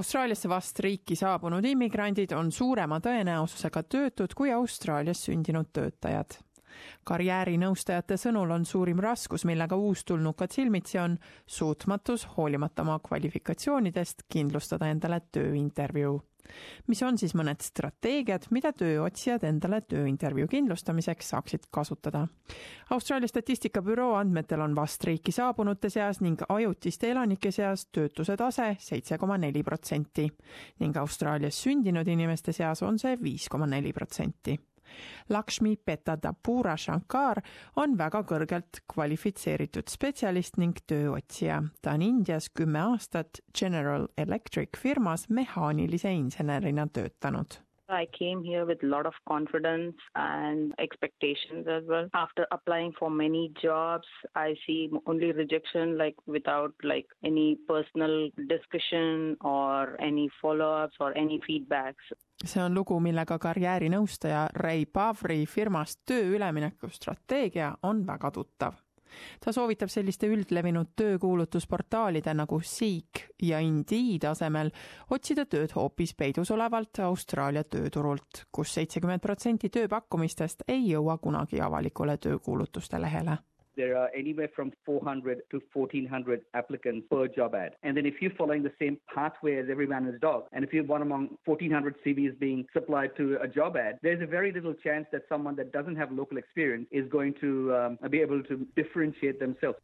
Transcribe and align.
Austraaliasse 0.00 0.48
vast 0.48 0.78
riiki 0.80 1.16
saabunud 1.18 1.66
immigrandid 1.68 2.32
on 2.32 2.48
suurema 2.54 3.02
tõenäosusega 3.04 3.82
töötud 3.84 4.32
kui 4.38 4.52
Austraalias 4.54 5.26
sündinud 5.26 5.68
töötajad. 5.76 6.38
Karjäärinõustajate 7.04 8.18
sõnul 8.20 8.50
on 8.56 8.64
suurim 8.64 8.98
raskus, 9.02 9.44
millega 9.44 9.76
uustulnukad 9.76 10.52
silmitsi 10.52 10.98
on, 10.98 11.18
suutmatus 11.46 12.26
hoolimata 12.36 12.82
oma 12.82 12.98
kvalifikatsioonidest 13.04 14.26
kindlustada 14.28 14.90
endale 14.90 15.20
tööintervjuu 15.32 16.18
mis 16.88 17.02
on 17.02 17.18
siis 17.18 17.34
mõned 17.38 17.62
strateegiad, 17.64 18.48
mida 18.54 18.72
tööotsijad 18.76 19.44
endale 19.48 19.80
tööintervjuu 19.88 20.48
kindlustamiseks 20.50 21.32
saaksid 21.34 21.68
kasutada. 21.72 22.26
Austraalia 22.90 23.30
statistikabüroo 23.30 24.14
andmetel 24.18 24.64
on 24.64 24.74
vast 24.76 25.04
riiki 25.06 25.32
saabunute 25.34 25.90
seas 25.92 26.20
ning 26.24 26.42
ajutiste 26.48 27.10
elanike 27.10 27.52
seas 27.54 27.86
töötuse 27.92 28.36
tase 28.40 28.72
seitse 28.80 29.18
koma 29.18 29.38
neli 29.38 29.62
protsenti 29.66 30.28
ning 30.80 30.96
Austraalias 30.96 31.62
sündinud 31.64 32.08
inimeste 32.08 32.52
seas 32.56 32.82
on 32.82 32.98
see 32.98 33.16
viis 33.22 33.48
koma 33.48 33.70
neli 33.70 33.92
protsenti 33.92 34.58
Lakshmi 35.28 35.76
Petadapura 35.76 36.76
Shankar 36.76 37.42
on 37.76 37.96
väga 37.98 38.22
kõrgelt 38.28 38.82
kvalifitseeritud 38.90 39.88
spetsialist 39.88 40.56
ning 40.56 40.76
tööotsija. 40.86 41.62
ta 41.82 41.94
on 41.94 42.02
Indias 42.02 42.50
kümme 42.50 42.80
aastat 42.80 43.40
General 43.54 44.08
Electric 44.16 44.78
firmas 44.78 45.28
mehaanilise 45.28 46.12
insenerina 46.12 46.86
töötanud 46.86 47.60
I 47.90 48.06
came 48.18 48.42
here 48.44 48.64
with 48.64 48.82
a 48.82 48.86
lot 48.86 49.06
of 49.06 49.14
confidence 49.28 49.96
and 50.14 50.72
expectations 50.78 51.66
as 51.68 51.84
well. 51.86 52.08
After 52.14 52.46
applying 52.52 52.92
for 52.98 53.10
many 53.10 53.52
jobs, 53.62 54.06
I 54.34 54.54
see 54.66 54.90
only 55.06 55.32
rejection 55.32 55.98
like 55.98 56.16
without 56.26 56.72
like 56.82 57.06
any 57.24 57.58
personal 57.68 58.30
discussion 58.48 59.36
or 59.40 59.96
any 60.00 60.30
follow-ups 60.42 60.96
or 61.00 61.16
any 61.16 61.40
feedbacks. 61.48 62.06
see 62.44 62.62
on 62.62 62.74
lugu, 62.74 63.00
millega 63.00 63.36
karjäärinõustaja 63.38 64.46
Ray 64.56 64.86
Pavri 64.86 65.46
firmast 65.46 66.00
töö 66.06 66.36
ülemineku 66.36 66.88
strateegia 66.88 67.74
on 67.82 68.06
väga 68.06 68.30
tuttav 68.30 68.78
ta 69.44 69.52
soovitab 69.52 69.90
selliste 69.92 70.30
üldlevinud 70.30 70.94
töökuulutusportaalide 70.96 72.34
nagu 72.34 72.60
Seek 72.64 73.26
ja 73.42 73.60
Indeed 73.60 74.24
asemel 74.30 74.72
otsida 75.10 75.44
tööd 75.46 75.74
hoopis 75.76 76.14
peidus 76.14 76.50
olevalt 76.50 77.02
Austraalia 77.04 77.64
tööturult 77.64 78.30
kus, 78.30 78.46
kus 78.60 78.74
seitsekümmend 78.74 79.22
protsenti 79.24 79.68
tööpakkumistest 79.72 80.62
ei 80.68 80.90
jõua 80.90 81.18
kunagi 81.18 81.60
avalikule 81.60 82.16
töökuulutuste 82.16 83.00
lehele 83.00 83.38
there 83.80 83.96
are 83.96 84.10
anywhere 84.22 84.50
from 84.54 84.72
400 84.84 85.42
to 85.50 85.60
1400 85.72 86.42
applicants 86.54 87.06
per 87.10 87.26
job 87.28 87.54
ad. 87.54 87.72
And 87.82 87.96
then 87.96 88.06
if 88.06 88.14
you're 88.20 88.36
following 88.40 88.62
the 88.62 88.72
same 88.78 88.98
pathway 89.14 89.54
as 89.62 89.66
every 89.70 89.86
man 89.86 90.02
and 90.04 90.12
his 90.12 90.20
dog, 90.20 90.40
and 90.52 90.64
if 90.66 90.72
you're 90.74 90.84
one 90.96 91.02
among 91.02 91.22
1400 91.46 91.94
CVs 92.04 92.38
being 92.38 92.66
supplied 92.72 93.12
to 93.16 93.38
a 93.46 93.48
job 93.48 93.76
ad, 93.76 93.98
there's 94.02 94.22
a 94.22 94.30
very 94.36 94.52
little 94.52 94.74
chance 94.86 95.06
that 95.12 95.22
someone 95.28 95.56
that 95.56 95.72
doesn't 95.72 95.96
have 95.96 96.12
local 96.12 96.36
experience 96.36 96.86
is 96.90 97.06
going 97.16 97.34
to 97.40 97.50
um, 97.74 98.10
be 98.10 98.20
able 98.20 98.42
to 98.50 98.54
differentiate 98.76 99.38
themselves. 99.40 99.78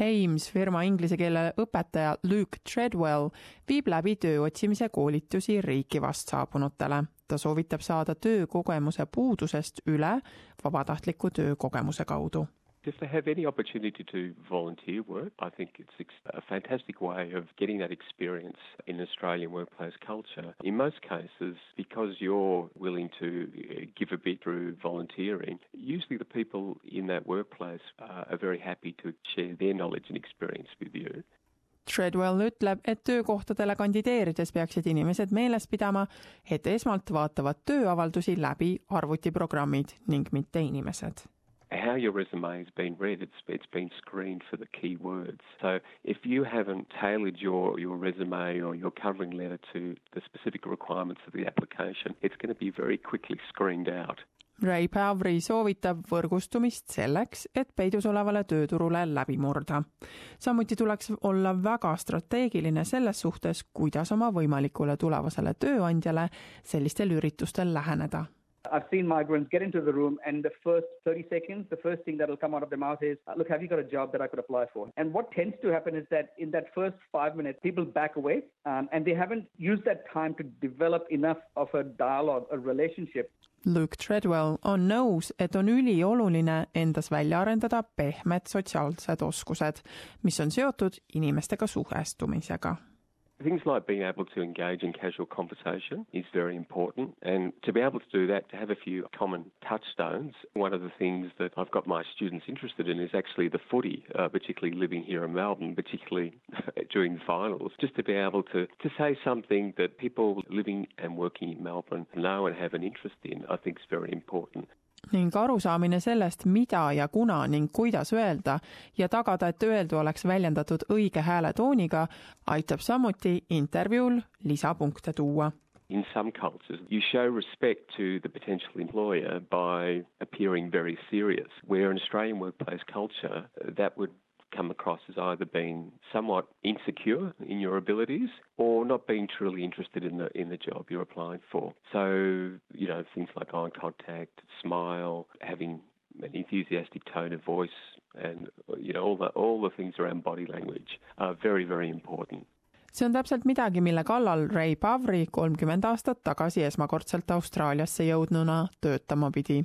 Ames 0.00 0.44
firma 0.52 0.84
inglise 0.86 1.16
keele 1.18 1.50
õpetaja 1.60 2.14
Luke 2.30 2.60
Treadwell 2.64 3.28
viib 3.68 3.90
läbi 3.90 4.14
töö 4.22 4.46
otsimise 4.46 4.88
koolitusi 4.88 5.58
riiki 5.60 6.00
vast 6.00 6.30
saabunutele. 6.32 7.02
ta 7.30 7.38
soovitab 7.38 7.80
saada 7.80 8.14
töökogemuse 8.14 9.06
puudusest 9.14 9.78
üle 9.86 10.20
vabatahtliku 10.64 11.30
töökogemuse 11.30 12.04
kaudu 12.04 12.46
If 12.82 12.94
they 12.98 13.06
have 13.06 13.28
any 13.28 13.44
opportunity 13.44 14.04
to 14.10 14.34
volunteer 14.48 15.02
work, 15.02 15.32
I 15.38 15.50
think 15.50 15.72
it's 15.78 16.10
a 16.32 16.40
fantastic 16.40 17.02
way 17.02 17.30
of 17.32 17.44
getting 17.58 17.78
that 17.80 17.92
experience 17.92 18.56
in 18.86 19.02
Australian 19.02 19.50
workplace 19.50 19.92
culture. 20.06 20.54
In 20.64 20.76
most 20.78 21.02
cases, 21.02 21.56
because 21.76 22.14
you're 22.20 22.70
willing 22.78 23.10
to 23.18 23.48
uh, 23.52 23.84
give 23.98 24.12
a 24.12 24.16
bit 24.16 24.42
through 24.42 24.76
volunteering, 24.82 25.58
usually 25.74 26.16
the 26.16 26.24
people 26.24 26.78
in 26.90 27.06
that 27.08 27.26
workplace 27.26 27.82
uh, 27.98 28.24
are 28.30 28.38
very 28.38 28.58
happy 28.58 28.94
to 29.02 29.12
share 29.34 29.54
their 29.60 29.74
knowledge 29.74 30.06
and 30.08 30.16
experience 30.16 30.68
with 30.80 30.94
you. 30.94 31.22
Treadwell 31.84 32.40
ütleb, 32.40 32.80
et 32.84 33.02
töökohtadele 33.04 33.76
kandideerides 33.76 34.52
peaksid 34.52 34.86
inimesed 34.86 35.32
meeles 35.32 35.66
pidama, 35.68 36.06
et 36.50 36.66
esmalt 36.66 37.12
vaatavad 37.12 37.60
tööavaldusi 37.66 38.38
läbi 38.40 38.70
arvutiprogrammid 38.88 39.96
ning 40.08 40.32
mitte 40.32 40.64
inimesed 40.64 41.26
how 41.90 41.96
your 41.96 42.12
resume 42.12 42.58
has 42.58 42.68
been 42.76 42.94
read, 42.98 43.20
it's, 43.20 43.32
it's 43.48 43.66
been 43.72 43.90
screened 43.98 44.42
for 44.48 44.56
the 44.56 44.66
key 44.66 44.96
words. 44.96 45.40
So 45.60 45.80
if 46.04 46.18
you 46.22 46.44
haven't 46.44 46.86
tailored 47.00 47.38
your, 47.38 47.80
your 47.80 47.96
resume 47.96 48.60
or 48.60 48.76
your 48.76 48.92
covering 48.92 49.32
letter 49.32 49.58
to 49.72 49.96
the 50.14 50.20
specific 50.24 50.66
requirements 50.66 51.22
of 51.26 51.32
the 51.32 51.46
application, 51.46 52.14
it's 52.22 52.36
going 52.36 52.54
to 52.54 52.58
be 52.58 52.70
very 52.70 52.96
quickly 52.96 53.38
screened 53.48 53.88
out. 53.88 54.20
Ray 54.62 54.88
Pavri 54.92 55.38
soovitab 55.40 56.02
võrgustumist 56.10 56.92
selleks, 56.92 57.46
et 57.56 57.70
peidus 57.74 58.04
olevale 58.06 58.44
tööturule 58.44 59.06
läbi 59.08 59.38
murda. 59.40 59.82
samuti 60.38 60.76
tuleks 60.76 61.12
olla 61.22 61.54
väga 61.62 61.96
strateegiline 61.96 62.84
selles 62.84 63.20
suhtes, 63.20 63.64
kuidas 63.72 64.12
oma 64.12 64.28
võimalikule 64.30 64.96
tulevasele 64.96 65.54
tööandjale 65.54 66.28
sellistel 66.62 67.16
üritustel 67.16 67.74
läheneda 67.74 68.26
I've 68.72 68.84
seen 68.90 69.06
migrants 69.06 69.48
get 69.50 69.62
into 69.62 69.80
the 69.80 69.92
room, 69.92 70.18
and 70.26 70.42
the 70.42 70.50
first 70.62 70.86
30 71.04 71.26
seconds, 71.28 71.66
the 71.70 71.76
first 71.76 72.02
thing 72.04 72.16
that 72.18 72.28
will 72.28 72.36
come 72.36 72.54
out 72.54 72.62
of 72.62 72.70
their 72.70 72.78
mouth 72.78 73.02
is, 73.02 73.18
Look, 73.36 73.48
have 73.48 73.62
you 73.62 73.68
got 73.68 73.78
a 73.78 73.84
job 73.84 74.12
that 74.12 74.20
I 74.20 74.26
could 74.26 74.38
apply 74.38 74.66
for? 74.72 74.88
And 74.96 75.12
what 75.12 75.30
tends 75.32 75.54
to 75.62 75.68
happen 75.68 75.94
is 75.94 76.06
that 76.10 76.30
in 76.38 76.50
that 76.52 76.66
first 76.74 76.96
five 77.12 77.36
minutes, 77.36 77.58
people 77.62 77.84
back 77.84 78.16
away 78.16 78.42
um, 78.66 78.88
and 78.92 79.04
they 79.04 79.14
haven't 79.14 79.46
used 79.56 79.84
that 79.84 80.04
time 80.12 80.34
to 80.34 80.44
develop 80.66 81.06
enough 81.10 81.38
of 81.56 81.68
a 81.74 81.82
dialogue, 81.82 82.46
a 82.50 82.58
relationship. 82.58 83.30
Luke 83.66 83.96
Treadwell 83.98 84.56
on 84.64 84.88
nõus, 84.88 85.32
et 85.38 85.56
on 85.56 85.68
ülioluline 85.68 86.66
endas 86.74 87.10
välja 87.12 87.42
arendada 87.42 87.82
pehmed 87.82 88.48
sotsiaalsed 88.48 89.20
oskused, 89.22 89.82
mis 90.22 90.40
on 90.40 90.50
seotud 90.50 90.96
inimestega 91.14 91.68
suhestumisega 91.68 92.76
Things 93.42 93.62
like 93.64 93.86
being 93.86 94.02
able 94.02 94.26
to 94.26 94.42
engage 94.42 94.82
in 94.82 94.92
casual 94.92 95.24
conversation 95.24 96.04
is 96.12 96.24
very 96.32 96.56
important. 96.56 97.16
And 97.22 97.52
to 97.64 97.72
be 97.72 97.80
able 97.80 98.00
to 98.00 98.06
do 98.12 98.26
that, 98.26 98.50
to 98.50 98.56
have 98.56 98.68
a 98.68 98.74
few 98.74 99.06
common 99.18 99.50
touchstones, 99.66 100.34
one 100.52 100.74
of 100.74 100.82
the 100.82 100.92
things 100.98 101.30
that 101.38 101.52
I've 101.56 101.70
got 101.70 101.86
my 101.86 102.02
students 102.14 102.44
interested 102.48 102.88
in 102.88 103.00
is 103.00 103.10
actually 103.14 103.48
the 103.48 103.58
footy, 103.70 104.04
uh, 104.18 104.28
particularly 104.28 104.78
living 104.78 105.04
here 105.04 105.24
in 105.24 105.32
Melbourne, 105.32 105.74
particularly 105.74 106.34
during 106.92 107.14
the 107.14 107.20
finals, 107.26 107.72
just 107.80 107.96
to 107.96 108.02
be 108.02 108.12
able 108.12 108.42
to, 108.44 108.66
to 108.66 108.90
say 108.98 109.16
something 109.24 109.72
that 109.78 109.96
people 109.96 110.42
living 110.50 110.86
and 110.98 111.16
working 111.16 111.52
in 111.52 111.62
Melbourne 111.62 112.06
know 112.14 112.46
and 112.46 112.56
have 112.56 112.74
an 112.74 112.82
interest 112.82 113.16
in, 113.24 113.44
I 113.48 113.56
think 113.56 113.78
is 113.78 113.86
very 113.88 114.12
important. 114.12 114.68
Ning 115.12 115.36
arusaamine 115.36 116.00
sellest, 116.00 116.44
mida 116.44 116.92
ja 116.92 117.08
kuna 117.08 117.46
ning 117.46 117.68
kuidas 117.72 118.12
öelda 118.12 118.58
ja 118.98 119.08
tagada, 119.08 119.48
et 119.48 119.62
öeldu 119.62 119.98
oleks 119.98 120.24
väljendatud 120.24 120.84
õige 120.92 121.20
hääletooniga, 121.20 122.06
aitab 122.46 122.80
samuti 122.80 123.44
intervjuul 123.50 124.20
lisapunkte 124.44 125.12
tuua. 125.12 125.52
In 125.90 126.04
some 126.14 126.30
cultures, 126.30 126.80
you 126.88 127.00
show 127.00 127.34
respect 127.36 127.90
to 127.96 128.20
the 128.22 128.28
potential 128.28 128.78
employer 128.78 129.40
by 129.40 130.06
appearing 130.20 130.72
very 130.72 130.96
serious, 131.10 131.50
where 131.66 131.90
in 131.90 131.98
Australian 131.98 132.38
workplace 132.38 132.84
culture, 132.92 133.50
that 133.76 133.96
would 133.96 134.10
come 134.54 134.70
across 134.70 135.00
as 135.08 135.16
either 135.18 135.44
being 135.44 135.92
somewhat 136.12 136.46
insecure 136.62 137.32
in 137.46 137.60
your 137.60 137.76
abilities 137.76 138.28
or 138.56 138.84
not 138.84 139.06
being 139.06 139.28
truly 139.38 139.64
interested 139.64 140.04
in 140.04 140.18
the 140.18 140.28
in 140.34 140.48
the 140.48 140.56
job 140.56 140.86
you're 140.90 141.02
applying 141.02 141.40
for. 141.52 141.74
So, 141.92 142.04
you 142.72 142.88
know, 142.88 143.04
things 143.14 143.28
like 143.36 143.54
eye 143.54 143.70
contact, 143.70 144.40
smile, 144.62 145.26
having 145.40 145.80
an 146.22 146.30
enthusiastic 146.34 147.02
tone 147.12 147.32
of 147.32 147.42
voice 147.44 147.78
and 148.14 148.48
you 148.78 148.92
know 148.92 149.02
all 149.02 149.16
the 149.16 149.26
all 149.34 149.60
the 149.60 149.70
things 149.76 149.94
around 149.98 150.22
body 150.22 150.46
language 150.46 150.98
are 151.18 151.36
very 151.42 151.64
very 151.64 151.88
important. 151.88 152.46
see 152.92 153.04
on 153.06 153.12
täpselt 153.12 153.44
midagi, 153.44 153.80
mille 153.80 154.02
kallal 154.04 154.48
Ray 154.54 154.74
Pavri 154.76 155.26
kolmkümmend 155.30 155.84
aastat 155.84 156.24
tagasi 156.24 156.64
esmakordselt 156.66 157.30
Austraaliasse 157.30 158.04
jõudnuna 158.08 158.66
töötama 158.80 159.30
pidi 159.30 159.62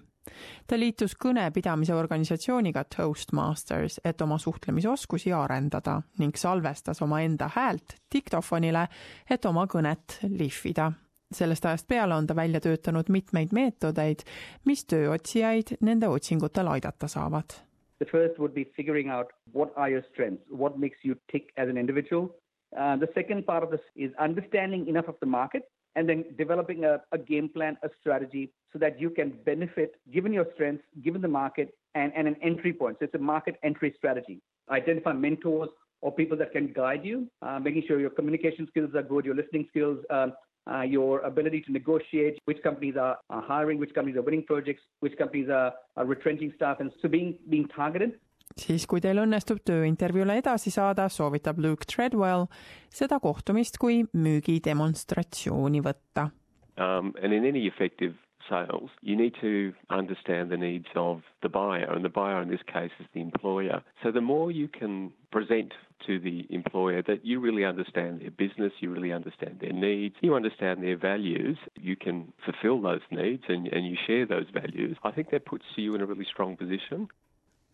ta 0.68 0.80
liitus 0.80 1.16
kõnepidamise 1.16 1.96
organisatsiooniga 1.96 2.84
Toastmasters, 2.96 4.00
et 4.06 4.22
oma 4.22 4.38
suhtlemisoskusi 4.38 5.34
arendada 5.34 6.02
ning 6.20 6.36
salvestas 6.36 7.02
omaenda 7.02 7.50
häält 7.56 7.98
diktofonile, 8.14 8.88
et 9.30 9.46
oma 9.46 9.68
kõnet 9.68 10.20
lihvida. 10.30 10.92
sellest 11.36 11.66
ajast 11.66 11.88
peale 11.88 12.16
on 12.16 12.28
ta 12.28 12.36
välja 12.36 12.60
töötanud 12.62 13.10
mitmeid 13.10 13.52
meetodeid, 13.52 14.20
mis 14.66 14.86
tööotsijaid 14.86 15.78
nende 15.82 16.08
otsingutel 16.08 16.68
aidata 16.68 17.08
saavad. 17.08 17.58
The 18.00 18.06
first 18.06 18.40
would 18.40 18.54
be 18.54 18.66
figuring 18.76 19.12
out 19.12 19.34
what 19.54 19.72
are 19.76 19.92
your 19.92 20.04
strengths, 20.12 20.46
what 20.50 20.78
makes 20.78 20.98
you 21.04 21.16
tick 21.32 21.52
as 21.58 21.70
an 21.70 21.78
individual. 21.78 22.30
Uh, 22.78 22.98
the 22.98 23.08
second 23.14 23.46
part 23.46 23.64
of 23.64 23.70
this 23.72 23.82
is 23.96 24.12
understanding 24.20 24.88
enough 24.88 25.08
of 25.08 25.16
the 25.20 25.26
market 25.26 25.64
and 25.96 26.08
then 26.08 26.26
developing 26.38 26.86
a, 26.86 27.02
a 27.12 27.18
game 27.18 27.50
plan, 27.50 27.78
a 27.84 27.90
strategy 28.00 28.52
so 28.74 28.80
that 28.80 29.00
you 29.00 29.10
can 29.10 29.34
benefit 29.46 29.96
given 30.14 30.34
your 30.34 30.48
strengths, 30.54 30.84
given 31.04 31.22
the 31.22 31.28
market, 31.28 31.76
and, 31.96 32.12
and 32.16 32.28
an 32.28 32.36
entry 32.42 32.74
point. 32.74 32.98
So 33.00 33.06
it's 33.06 33.16
a 33.16 33.20
market 33.20 33.56
entry 33.64 33.94
strategy. 33.98 34.42
Identify 34.70 35.14
mentors 35.14 35.70
or 36.02 36.12
people 36.12 36.38
that 36.38 36.52
can 36.52 36.74
guide 36.74 37.06
you, 37.06 37.28
uh, 37.42 37.60
making 37.60 37.84
sure 37.88 38.00
your 38.00 38.10
communication 38.10 38.68
skills 38.68 38.94
are 38.96 39.04
good, 39.04 39.26
your 39.26 39.36
listening 39.36 39.66
skills, 39.70 40.00
um, 40.10 40.34
uh, 40.72 40.82
your 40.82 41.22
ability 41.22 41.62
to 41.62 41.72
negotiate, 41.72 42.40
which 42.46 42.62
companies 42.64 42.96
are, 43.00 43.18
are 43.30 43.42
hiring, 43.42 43.80
which 43.80 43.94
companies 43.94 44.18
are 44.18 44.22
winning 44.22 44.44
projects, 44.44 44.82
which 45.00 45.16
companies 45.18 45.48
are, 45.50 45.74
are 45.96 46.06
retrenching 46.06 46.52
staff, 46.56 46.80
and 46.80 46.92
so 47.02 47.08
being 47.08 47.38
being 47.50 47.68
targeted. 47.68 48.14
Siis, 48.60 48.86
kui 48.88 49.02
teil 49.04 49.20
õnnestub 49.22 49.62
tööintervjuule 49.68 50.40
edasi 50.42 50.72
saada, 50.74 51.10
soovitab 51.12 51.60
Luke 51.62 51.88
Treadwell 51.90 52.48
seda 52.94 53.20
kohtumist 53.24 53.80
kui 53.82 54.04
müügidemonstratsiooni 54.14 55.84
võtta. 55.86 56.30
Um, 56.78 57.14
and 57.22 57.34
in 57.34 57.46
any 57.46 57.68
effective 57.68 58.16
sales, 58.50 58.90
you 59.02 59.16
need 59.16 59.34
to 59.42 59.74
understand 59.90 60.52
the 60.52 60.58
needs 60.58 60.88
of 60.96 61.22
the 61.42 61.50
buyer, 61.50 61.92
and 61.92 62.04
the 62.04 62.10
buyer 62.10 62.42
in 62.42 62.50
this 62.50 62.64
case 62.72 62.92
is 63.00 63.08
the 63.14 63.22
employer. 63.22 63.82
So 64.04 64.12
the 64.12 64.22
more 64.22 64.52
you 64.52 64.68
can 64.68 65.12
present 65.32 65.74
to 66.06 66.20
the 66.20 66.46
employer 66.50 67.02
that 67.04 67.26
you 67.26 67.40
really 67.40 67.66
understand 67.66 68.22
their 68.22 68.32
business, 68.32 68.72
you 68.80 68.92
really 68.92 69.12
understand 69.12 69.60
their 69.60 69.74
needs, 69.74 70.16
you 70.22 70.36
understand 70.36 70.84
their 70.84 70.98
values, 70.98 71.58
you 71.76 71.96
can 71.96 72.32
fulfill 72.44 72.82
those 72.82 73.02
needs 73.10 73.44
and, 73.48 73.68
and 73.68 73.88
you 73.88 73.96
share 74.06 74.26
those 74.26 74.46
values, 74.54 74.98
I 75.04 75.12
think 75.12 75.32
that 75.32 75.46
puts 75.46 75.66
you 75.76 75.96
in 75.96 76.02
a 76.02 76.06
really 76.06 76.26
strong 76.26 76.56
position. 76.58 77.08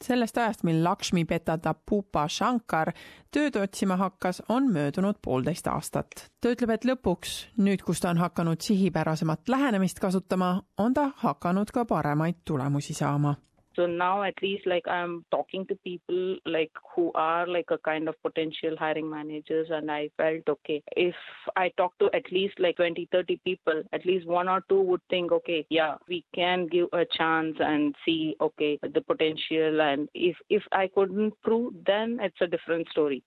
Sellest 0.03 0.37
ajast, 0.37 0.63
mil 0.63 0.83
Lakshmi 0.83 1.25
Petatapupa 1.25 2.27
Shankar 2.27 2.93
tööd 3.31 3.55
otsima 3.55 3.97
hakkas, 3.97 4.41
on 4.49 4.71
möödunud 4.73 5.21
poolteist 5.21 5.67
aastat. 5.67 6.27
ta 6.41 6.49
ütleb, 6.49 6.69
et 6.69 6.85
lõpuks, 6.85 7.37
nüüd 7.57 7.83
kus 7.85 7.99
ta 7.99 8.09
on 8.09 8.17
hakanud 8.17 8.61
sihipärasemat 8.61 9.49
lähenemist 9.49 9.99
kasutama, 9.99 10.61
on 10.77 10.93
ta 10.93 11.11
hakanud 11.15 11.71
ka 11.71 11.85
paremaid 11.85 12.43
tulemusi 12.45 12.93
saama 12.93 13.35
So 13.75 13.85
now 13.85 14.23
at 14.23 14.33
least 14.41 14.67
like 14.67 14.87
I'm 14.87 15.23
talking 15.31 15.65
to 15.67 15.75
people 15.83 16.37
like 16.45 16.71
who 16.95 17.11
are 17.15 17.47
like 17.47 17.69
a 17.69 17.77
kind 17.77 18.09
of 18.09 18.15
potential 18.21 18.75
hiring 18.77 19.09
managers 19.09 19.67
and 19.71 19.89
I 19.89 20.09
felt 20.17 20.47
okay 20.47 20.83
if 20.95 21.15
I 21.55 21.71
talk 21.77 21.97
to 21.99 22.09
at 22.13 22.31
least 22.31 22.59
like 22.59 22.75
20 22.75 23.07
30 23.11 23.39
people 23.45 23.83
at 23.93 24.05
least 24.05 24.27
one 24.27 24.49
or 24.49 24.61
two 24.69 24.81
would 24.81 25.01
think 25.09 25.31
okay 25.31 25.65
yeah 25.69 25.95
we 26.07 26.25
can 26.35 26.67
give 26.67 26.87
a 26.93 27.05
chance 27.17 27.55
and 27.59 27.95
see 28.05 28.35
okay 28.41 28.77
the 28.81 29.01
potential 29.01 29.81
and 29.81 30.09
if 30.13 30.35
if 30.49 30.63
I 30.71 30.89
couldn't 30.93 31.33
prove 31.41 31.73
then 31.85 32.19
it's 32.21 32.41
a 32.41 32.47
different 32.47 32.89
story 32.89 33.23